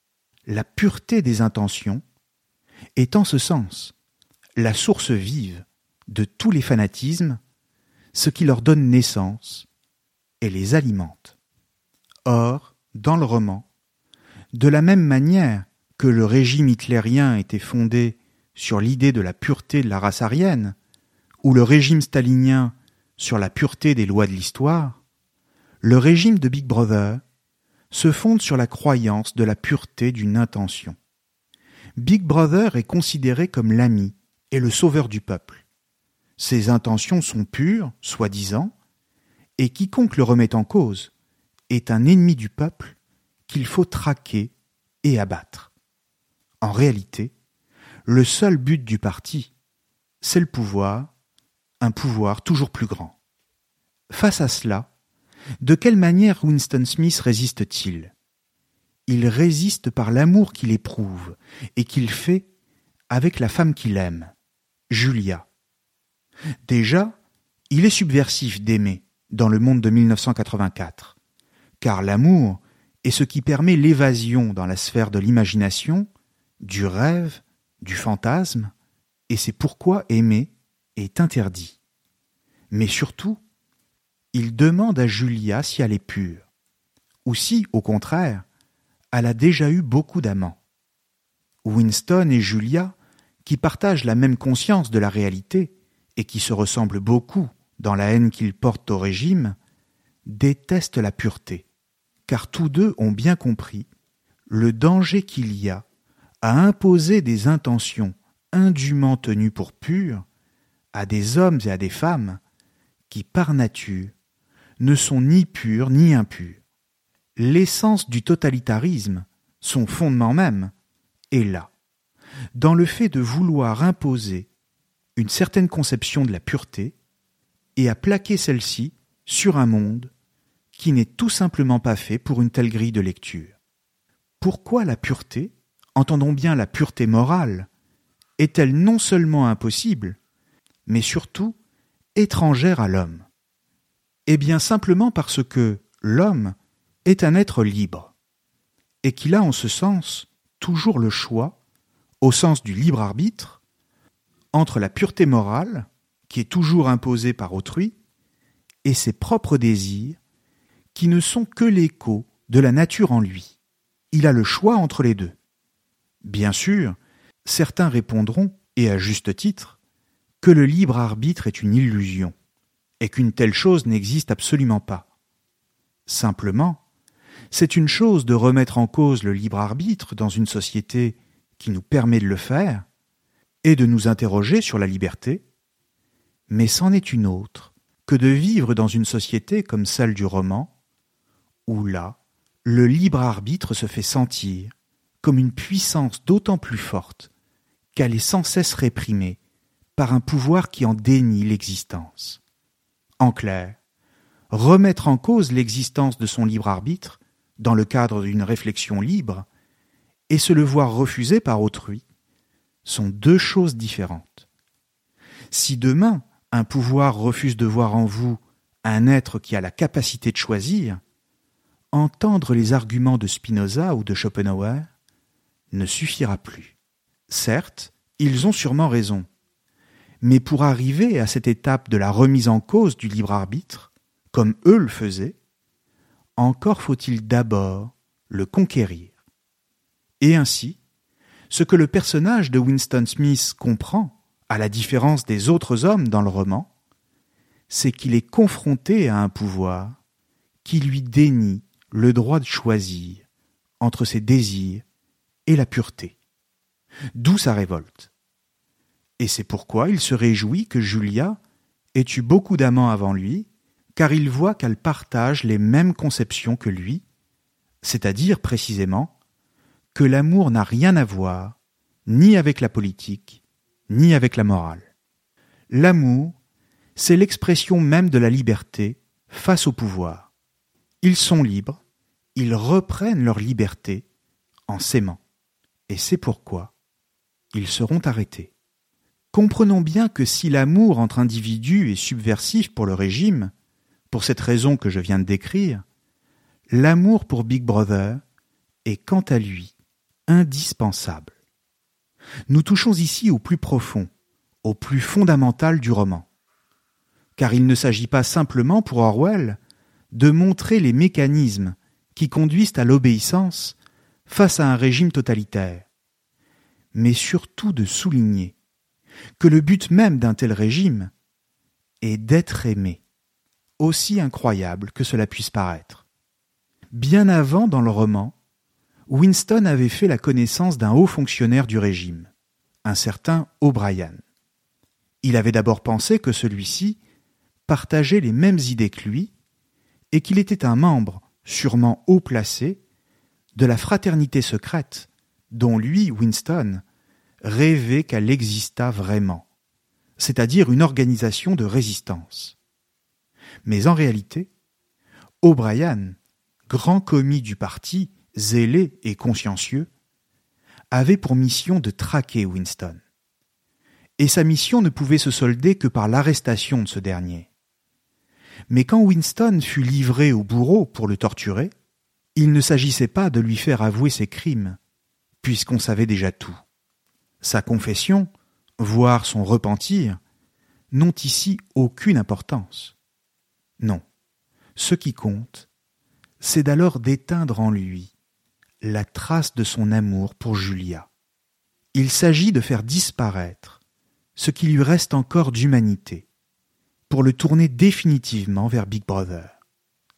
[0.47, 2.01] La pureté des intentions
[2.95, 3.93] est en ce sens
[4.57, 5.65] la source vive
[6.07, 7.39] de tous les fanatismes,
[8.13, 9.67] ce qui leur donne naissance
[10.41, 11.37] et les alimente.
[12.25, 13.69] Or, dans le roman,
[14.53, 15.65] de la même manière
[15.97, 18.17] que le régime hitlérien était fondé
[18.53, 20.75] sur l'idée de la pureté de la race aryenne,
[21.43, 22.73] ou le régime stalinien
[23.17, 25.03] sur la pureté des lois de l'histoire,
[25.81, 27.19] le régime de Big Brother
[27.91, 30.95] se fonde sur la croyance de la pureté d'une intention.
[31.97, 34.15] Big Brother est considéré comme l'ami
[34.51, 35.64] et le sauveur du peuple.
[36.37, 38.75] Ses intentions sont pures, soi-disant,
[39.57, 41.13] et quiconque le remet en cause
[41.69, 42.97] est un ennemi du peuple
[43.47, 44.53] qu'il faut traquer
[45.03, 45.71] et abattre.
[46.61, 47.33] En réalité,
[48.05, 49.53] le seul but du parti,
[50.21, 51.13] c'est le pouvoir,
[51.79, 53.19] un pouvoir toujours plus grand.
[54.11, 54.95] Face à cela,
[55.61, 58.13] de quelle manière Winston Smith résiste-t-il?
[59.07, 61.37] Il résiste par l'amour qu'il éprouve
[61.75, 62.47] et qu'il fait
[63.09, 64.33] avec la femme qu'il aime,
[64.89, 65.47] Julia.
[66.67, 67.17] Déjà,
[67.69, 71.17] il est subversif d'aimer dans le monde de 1984,
[71.79, 72.61] car l'amour
[73.03, 76.07] est ce qui permet l'évasion dans la sphère de l'imagination,
[76.59, 77.41] du rêve,
[77.81, 78.71] du fantasme,
[79.29, 80.51] et c'est pourquoi aimer
[80.95, 81.79] est interdit.
[82.71, 83.37] Mais surtout,
[84.33, 86.51] il demande à Julia si elle est pure,
[87.25, 88.43] ou si, au contraire,
[89.11, 90.61] elle a déjà eu beaucoup d'amants.
[91.63, 92.95] Winston et Julia,
[93.43, 95.75] qui partagent la même conscience de la réalité
[96.17, 97.49] et qui se ressemblent beaucoup
[97.79, 99.55] dans la haine qu'ils portent au régime,
[100.25, 101.65] détestent la pureté,
[102.27, 103.87] car tous deux ont bien compris
[104.47, 105.85] le danger qu'il y a
[106.41, 108.13] à imposer des intentions
[108.51, 110.23] indûment tenues pour pures
[110.93, 112.39] à des hommes et à des femmes
[113.09, 114.09] qui, par nature,
[114.79, 116.61] ne sont ni purs ni impurs.
[117.37, 119.25] L'essence du totalitarisme,
[119.59, 120.71] son fondement même,
[121.31, 121.71] est là,
[122.53, 124.49] dans le fait de vouloir imposer
[125.15, 126.95] une certaine conception de la pureté
[127.77, 128.93] et à plaquer celle-ci
[129.25, 130.11] sur un monde
[130.71, 133.55] qui n'est tout simplement pas fait pour une telle grille de lecture.
[134.39, 135.53] Pourquoi la pureté,
[135.95, 137.69] entendons bien la pureté morale,
[138.37, 140.19] est-elle non seulement impossible,
[140.85, 141.55] mais surtout
[142.15, 143.25] étrangère à l'homme?
[144.27, 146.55] Eh bien simplement parce que l'homme
[147.05, 148.15] est un être libre,
[149.03, 150.27] et qu'il a en ce sens
[150.59, 151.63] toujours le choix,
[152.21, 153.61] au sens du libre arbitre,
[154.55, 155.87] entre la pureté morale,
[156.29, 157.93] qui est toujours imposée par autrui,
[158.85, 160.15] et ses propres désirs,
[160.93, 163.59] qui ne sont que l'écho de la nature en lui.
[164.13, 165.33] Il a le choix entre les deux.
[166.23, 166.95] Bien sûr,
[167.43, 169.79] certains répondront, et à juste titre,
[170.39, 172.33] que le libre arbitre est une illusion,
[173.01, 175.19] et qu'une telle chose n'existe absolument pas.
[176.05, 176.81] Simplement,
[177.51, 181.17] c'est une chose de remettre en cause le libre arbitre dans une société
[181.57, 182.85] qui nous permet de le faire,
[183.65, 185.43] et de nous interroger sur la liberté,
[186.49, 187.73] mais c'en est une autre
[188.05, 190.79] que de vivre dans une société comme celle du roman,
[191.65, 192.19] où là,
[192.63, 194.71] le libre arbitre se fait sentir
[195.21, 197.31] comme une puissance d'autant plus forte
[197.95, 199.39] qu'elle est sans cesse réprimée
[199.95, 202.43] par un pouvoir qui en dénie l'existence.
[203.17, 203.77] En clair,
[204.51, 207.19] remettre en cause l'existence de son libre arbitre,
[207.57, 209.45] dans le cadre d'une réflexion libre,
[210.29, 212.05] et se le voir refuser par autrui,
[212.85, 214.47] sont deux choses différentes.
[215.51, 218.37] Si demain un pouvoir refuse de voir en vous
[218.85, 220.99] un être qui a la capacité de choisir,
[221.91, 224.81] entendre les arguments de Spinoza ou de Schopenhauer
[225.73, 226.77] ne suffira plus.
[227.27, 229.25] Certes, ils ont sûrement raison,
[230.21, 233.91] mais pour arriver à cette étape de la remise en cause du libre arbitre,
[234.31, 235.35] comme eux le faisaient,
[236.37, 239.11] encore faut-il d'abord le conquérir.
[240.21, 240.79] Et ainsi,
[241.49, 246.21] ce que le personnage de Winston Smith comprend, à la différence des autres hommes dans
[246.21, 246.75] le roman,
[247.67, 250.03] c'est qu'il est confronté à un pouvoir
[250.63, 253.17] qui lui dénie le droit de choisir
[253.79, 254.83] entre ses désirs
[255.47, 256.17] et la pureté.
[257.13, 258.11] D'où sa révolte.
[259.19, 261.39] Et c'est pourquoi il se réjouit que Julia
[261.93, 263.47] ait eu beaucoup d'amants avant lui,
[263.95, 267.03] car il voit qu'elle partage les mêmes conceptions que lui,
[267.81, 269.14] c'est-à-dire précisément
[269.95, 271.57] que l'amour n'a rien à voir
[272.05, 273.41] ni avec la politique,
[273.89, 274.83] ni avec la morale.
[275.69, 276.33] L'amour,
[276.95, 280.33] c'est l'expression même de la liberté face au pouvoir.
[281.01, 281.83] Ils sont libres,
[282.35, 284.05] ils reprennent leur liberté
[284.67, 285.21] en s'aimant.
[285.87, 286.73] Et c'est pourquoi
[287.53, 288.51] ils seront arrêtés.
[289.31, 293.51] Comprenons bien que si l'amour entre individus est subversif pour le régime,
[294.11, 295.83] pour cette raison que je viens de décrire,
[296.69, 298.19] l'amour pour Big Brother
[298.83, 299.74] est quant à lui
[300.27, 301.33] indispensable.
[302.49, 304.07] Nous touchons ici au plus profond,
[304.63, 306.27] au plus fondamental du roman.
[307.35, 309.57] Car il ne s'agit pas simplement pour Orwell
[310.11, 311.75] de montrer les mécanismes
[312.15, 313.75] qui conduisent à l'obéissance
[314.25, 315.83] face à un régime totalitaire,
[316.93, 318.55] mais surtout de souligner
[319.39, 321.11] que le but même d'un tel régime
[322.01, 323.01] est d'être aimé,
[323.79, 326.07] aussi incroyable que cela puisse paraître.
[326.91, 328.34] Bien avant dans le roman,
[329.07, 332.27] Winston avait fait la connaissance d'un haut fonctionnaire du régime,
[332.83, 334.13] un certain O'Brien.
[335.21, 336.99] Il avait d'abord pensé que celui-ci
[337.67, 339.33] partageait les mêmes idées que lui,
[340.11, 342.81] et qu'il était un membre, sûrement haut placé,
[343.55, 345.09] de la fraternité secrète
[345.51, 346.81] dont lui, Winston,
[347.43, 349.47] rêvait qu'elle existât vraiment,
[350.17, 352.57] c'est-à-dire une organisation de résistance.
[353.65, 354.51] Mais en réalité,
[355.41, 356.13] O'Brien,
[356.67, 359.87] grand commis du parti, zélé et consciencieux,
[360.91, 362.99] avait pour mission de traquer Winston.
[364.17, 367.49] Et sa mission ne pouvait se solder que par l'arrestation de ce dernier.
[368.69, 371.69] Mais quand Winston fut livré au bourreau pour le torturer,
[372.35, 374.77] il ne s'agissait pas de lui faire avouer ses crimes,
[375.41, 376.57] puisqu'on savait déjà tout.
[377.41, 378.27] Sa confession,
[378.79, 380.19] voire son repentir,
[380.91, 382.97] n'ont ici aucune importance.
[383.79, 384.01] Non,
[384.75, 385.69] ce qui compte,
[386.39, 388.14] c'est d'alors d'éteindre en lui
[388.85, 391.09] la trace de son amour pour Julia.
[391.95, 393.81] Il s'agit de faire disparaître
[394.35, 396.27] ce qui lui reste encore d'humanité,
[397.09, 399.59] pour le tourner définitivement vers Big Brother.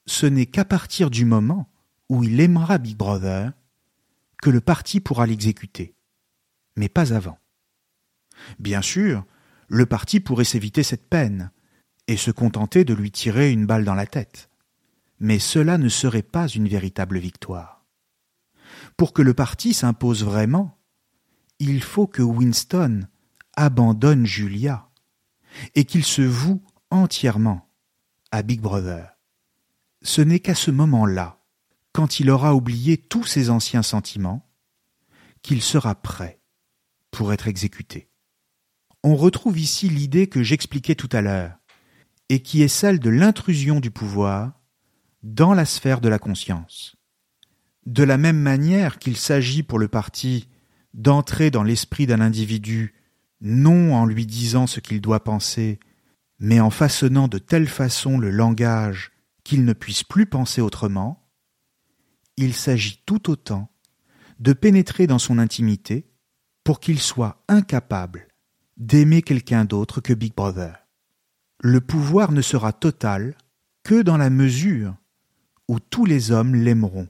[0.05, 1.69] Ce n'est qu'à partir du moment
[2.09, 3.53] où il aimera Big Brother
[4.41, 5.95] que le parti pourra l'exécuter,
[6.75, 7.37] mais pas avant.
[8.59, 9.25] Bien sûr,
[9.69, 11.51] le parti pourrait s'éviter cette peine
[12.07, 14.49] et se contenter de lui tirer une balle dans la tête,
[15.19, 17.76] mais cela ne serait pas une véritable victoire.
[18.97, 20.77] Pour que le parti s'impose vraiment,
[21.59, 23.07] il faut que Winston
[23.55, 24.89] abandonne Julia
[25.75, 27.69] et qu'il se voue entièrement
[28.31, 29.17] à Big Brother.
[30.01, 31.37] Ce n'est qu'à ce moment-là
[31.97, 34.47] quand il aura oublié tous ses anciens sentiments,
[35.41, 36.39] qu'il sera prêt
[37.09, 38.11] pour être exécuté.
[39.03, 41.57] On retrouve ici l'idée que j'expliquais tout à l'heure,
[42.29, 44.61] et qui est celle de l'intrusion du pouvoir
[45.23, 46.96] dans la sphère de la conscience.
[47.87, 50.49] De la même manière qu'il s'agit pour le parti
[50.93, 52.93] d'entrer dans l'esprit d'un individu
[53.39, 55.79] non en lui disant ce qu'il doit penser,
[56.37, 59.13] mais en façonnant de telle façon le langage
[59.45, 61.31] qu'il ne puisse plus penser autrement,
[62.35, 63.71] il s'agit tout autant
[64.41, 66.11] de pénétrer dans son intimité
[66.65, 68.27] pour qu'il soit incapable
[68.75, 70.75] d'aimer quelqu'un d'autre que Big Brother.
[71.61, 73.37] Le pouvoir ne sera total
[73.83, 74.93] que dans la mesure
[75.69, 77.07] où tous les hommes l'aimeront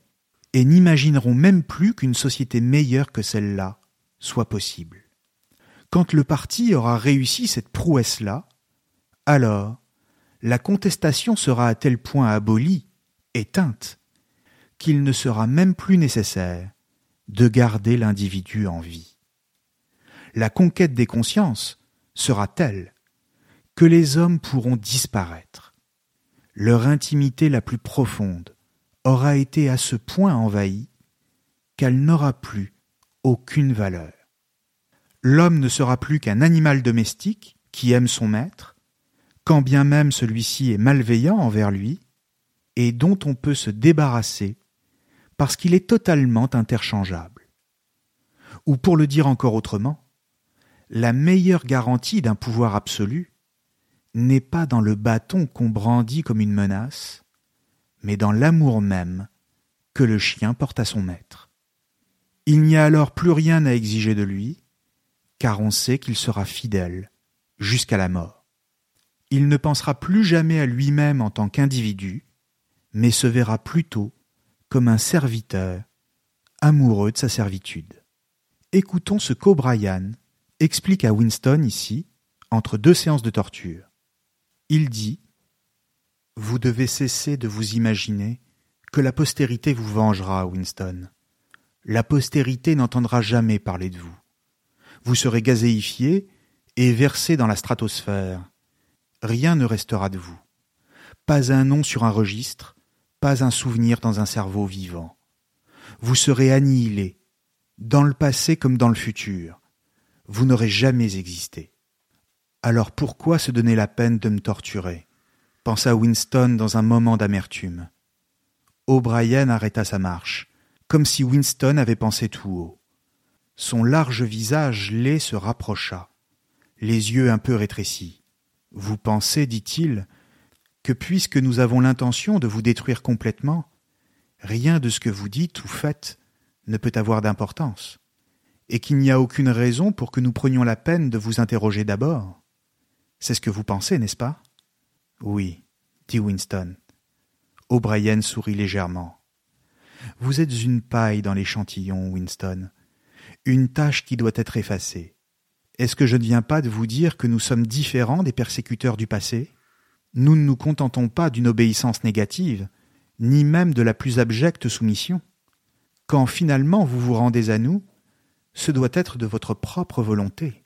[0.58, 3.80] et n'imagineront même plus qu'une société meilleure que celle-là
[4.18, 5.04] soit possible.
[5.92, 8.50] Quand le parti aura réussi cette prouesse-là,
[9.28, 9.80] alors
[10.42, 12.88] la contestation sera à tel point abolie,
[13.36, 14.00] éteinte,
[14.80, 16.72] qu'il ne sera même plus nécessaire
[17.28, 19.20] de garder l'individu en vie.
[20.34, 21.78] La conquête des consciences
[22.16, 22.96] sera telle
[23.76, 25.76] que les hommes pourront disparaître.
[26.56, 28.57] Leur intimité la plus profonde
[29.08, 30.90] aura été à ce point envahie
[31.78, 32.74] qu'elle n'aura plus
[33.24, 34.12] aucune valeur.
[35.24, 38.76] L'homme ne sera plus qu'un animal domestique qui aime son maître,
[39.46, 42.02] quand bien même celui-ci est malveillant envers lui,
[42.76, 44.58] et dont on peut se débarrasser
[45.38, 47.48] parce qu'il est totalement interchangeable.
[48.66, 50.04] Ou pour le dire encore autrement,
[50.90, 53.34] la meilleure garantie d'un pouvoir absolu
[54.14, 57.24] n'est pas dans le bâton qu'on brandit comme une menace,
[58.08, 59.28] mais dans l'amour même
[59.94, 61.52] que le chien porte à son maître.
[62.46, 64.64] Il n'y a alors plus rien à exiger de lui,
[65.40, 67.12] car on sait qu'il sera fidèle
[67.60, 68.46] jusqu'à la mort.
[69.30, 72.26] Il ne pensera plus jamais à lui-même en tant qu'individu,
[72.94, 74.14] mais se verra plutôt
[74.70, 75.84] comme un serviteur,
[76.62, 78.06] amoureux de sa servitude.
[78.72, 80.14] Écoutons ce qu'O'Brien
[80.62, 82.08] explique à Winston ici,
[82.52, 83.92] entre deux séances de torture.
[84.70, 85.20] Il dit
[86.40, 88.40] Vous devez cesser de vous imaginer
[88.92, 91.10] que la postérité vous vengera, Winston.
[91.84, 94.16] La postérité n'entendra jamais parler de vous.
[95.04, 96.28] Vous serez gazéifié
[96.76, 98.52] et versé dans la stratosphère.
[99.24, 100.40] Rien ne restera de vous.
[101.26, 102.76] Pas un nom sur un registre,
[103.20, 105.18] pas un souvenir dans un cerveau vivant.
[106.02, 107.20] Vous serez annihilé,
[107.80, 109.60] dans le passé comme dans le futur.
[110.28, 111.72] Vous n'aurez jamais existé.
[112.62, 115.07] Alors pourquoi se donner la peine de me torturer?
[115.68, 117.90] Pensa Winston dans un moment d'amertume.
[118.88, 120.48] O'Brien arrêta sa marche,
[120.88, 122.82] comme si Winston avait pensé tout haut.
[123.58, 126.10] Son large visage laid se rapprocha,
[126.80, 128.24] les yeux un peu rétrécis.
[128.72, 130.08] Vous pensez, dit-il,
[130.84, 133.70] que puisque nous avons l'intention de vous détruire complètement,
[134.40, 136.18] rien de ce que vous dites ou faites
[136.68, 138.00] ne peut avoir d'importance,
[138.70, 141.84] et qu'il n'y a aucune raison pour que nous prenions la peine de vous interroger
[141.84, 142.42] d'abord.
[143.20, 144.42] C'est ce que vous pensez, n'est-ce pas?
[145.22, 145.64] Oui,
[146.08, 146.76] dit Winston.
[147.70, 149.20] O'Brien sourit légèrement.
[150.20, 152.70] Vous êtes une paille dans l'échantillon, Winston,
[153.46, 155.16] une tâche qui doit être effacée.
[155.80, 158.96] Est-ce que je ne viens pas de vous dire que nous sommes différents des persécuteurs
[158.96, 159.54] du passé?
[160.14, 162.68] Nous ne nous contentons pas d'une obéissance négative,
[163.20, 165.22] ni même de la plus abjecte soumission.
[166.06, 167.84] quand finalement vous vous rendez à nous,
[168.54, 170.64] ce doit être de votre propre volonté.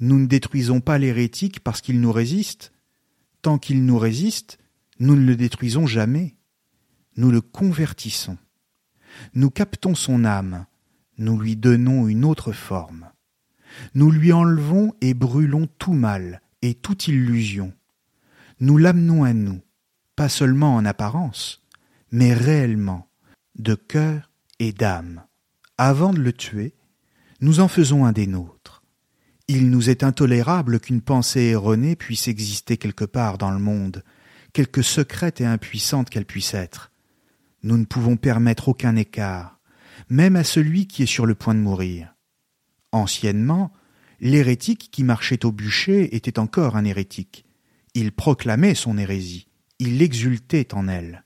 [0.00, 2.72] Nous ne détruisons pas l'hérétique parce qu'il nous résiste.
[3.56, 4.58] Qu'il nous résiste,
[4.98, 6.34] nous ne le détruisons jamais.
[7.16, 8.36] Nous le convertissons.
[9.32, 10.66] Nous captons son âme,
[11.16, 13.08] nous lui donnons une autre forme.
[13.94, 17.72] Nous lui enlevons et brûlons tout mal et toute illusion.
[18.60, 19.60] Nous l'amenons à nous,
[20.16, 21.62] pas seulement en apparence,
[22.10, 23.08] mais réellement,
[23.58, 25.22] de cœur et d'âme.
[25.78, 26.74] Avant de le tuer,
[27.40, 28.57] nous en faisons un des nôtres.
[29.50, 34.04] Il nous est intolérable qu'une pensée erronée puisse exister quelque part dans le monde,
[34.52, 36.92] quelque secrète et impuissante qu'elle puisse être.
[37.62, 39.58] Nous ne pouvons permettre aucun écart,
[40.10, 42.14] même à celui qui est sur le point de mourir.
[42.92, 43.72] Anciennement,
[44.20, 47.46] l'hérétique qui marchait au bûcher était encore un hérétique.
[47.94, 51.24] Il proclamait son hérésie, il exultait en elle.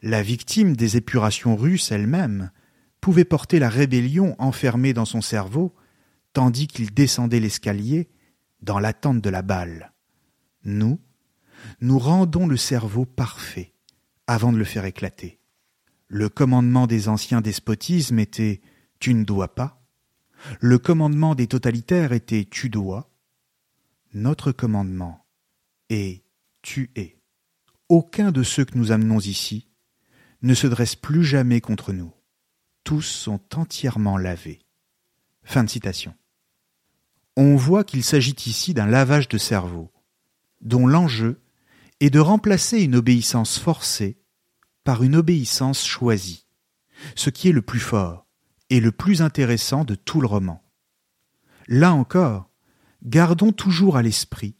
[0.00, 2.52] La victime des épurations russes elle-même
[3.00, 5.74] pouvait porter la rébellion enfermée dans son cerveau,
[6.36, 8.10] tandis qu'il descendait l'escalier
[8.60, 9.94] dans l'attente de la balle.
[10.64, 11.00] Nous,
[11.80, 13.72] nous rendons le cerveau parfait
[14.26, 15.40] avant de le faire éclater.
[16.08, 18.60] Le commandement des anciens despotismes était
[19.00, 19.82] Tu ne dois pas.
[20.60, 23.10] Le commandement des totalitaires était Tu dois.
[24.12, 25.24] Notre commandement
[25.88, 26.22] est
[26.60, 27.18] Tu es.
[27.88, 29.70] Aucun de ceux que nous amenons ici
[30.42, 32.12] ne se dresse plus jamais contre nous.
[32.84, 34.60] Tous sont entièrement lavés.
[35.44, 36.14] Fin de citation.
[37.36, 39.92] On voit qu'il s'agit ici d'un lavage de cerveau,
[40.62, 41.42] dont l'enjeu
[42.00, 44.18] est de remplacer une obéissance forcée
[44.84, 46.46] par une obéissance choisie,
[47.14, 48.26] ce qui est le plus fort
[48.70, 50.62] et le plus intéressant de tout le roman.
[51.68, 52.50] Là encore,
[53.04, 54.56] gardons toujours à l'esprit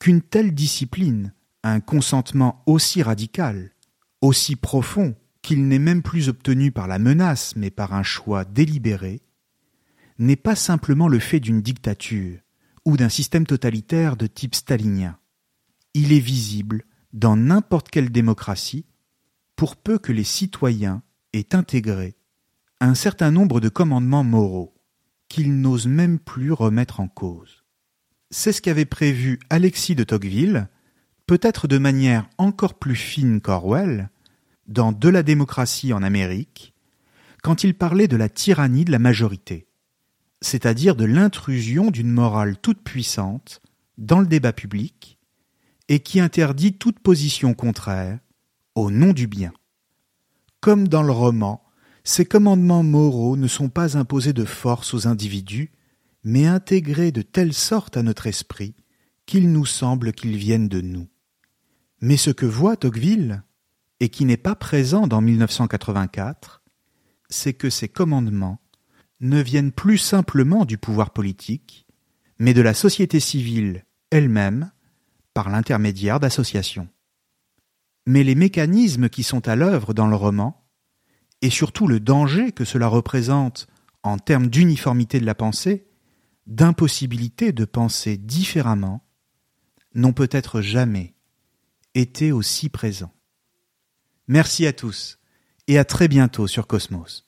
[0.00, 3.72] qu'une telle discipline, un consentement aussi radical,
[4.22, 9.20] aussi profond qu'il n'est même plus obtenu par la menace mais par un choix délibéré,
[10.18, 12.40] n'est pas simplement le fait d'une dictature
[12.84, 15.18] ou d'un système totalitaire de type stalinien.
[15.94, 18.86] Il est visible dans n'importe quelle démocratie
[19.56, 21.02] pour peu que les citoyens
[21.32, 22.16] aient intégré
[22.80, 24.74] un certain nombre de commandements moraux
[25.28, 27.64] qu'ils n'osent même plus remettre en cause.
[28.30, 30.68] C'est ce qu'avait prévu Alexis de Tocqueville,
[31.26, 34.10] peut-être de manière encore plus fine qu'Orwell,
[34.66, 36.74] dans De la démocratie en Amérique,
[37.42, 39.67] quand il parlait de la tyrannie de la majorité,
[40.40, 43.60] c'est-à-dire de l'intrusion d'une morale toute puissante
[43.96, 45.18] dans le débat public
[45.88, 48.18] et qui interdit toute position contraire
[48.74, 49.52] au nom du bien.
[50.60, 51.64] Comme dans le roman,
[52.04, 55.72] ces commandements moraux ne sont pas imposés de force aux individus,
[56.24, 58.74] mais intégrés de telle sorte à notre esprit
[59.26, 61.08] qu'il nous semble qu'ils viennent de nous.
[62.00, 63.42] Mais ce que voit Tocqueville,
[64.00, 66.62] et qui n'est pas présent dans 1984,
[67.28, 68.60] c'est que ces commandements
[69.20, 71.86] ne viennent plus simplement du pouvoir politique,
[72.38, 74.70] mais de la société civile elle-même
[75.34, 76.88] par l'intermédiaire d'associations
[78.08, 80.64] mais les mécanismes qui sont à l'œuvre dans le roman,
[81.42, 83.66] et surtout le danger que cela représente
[84.02, 85.86] en termes d'uniformité de la pensée,
[86.46, 89.04] d'impossibilité de penser différemment,
[89.94, 91.16] n'ont peut-être jamais
[91.94, 93.12] été aussi présents.
[94.26, 95.18] Merci à tous
[95.66, 97.27] et à très bientôt sur Cosmos.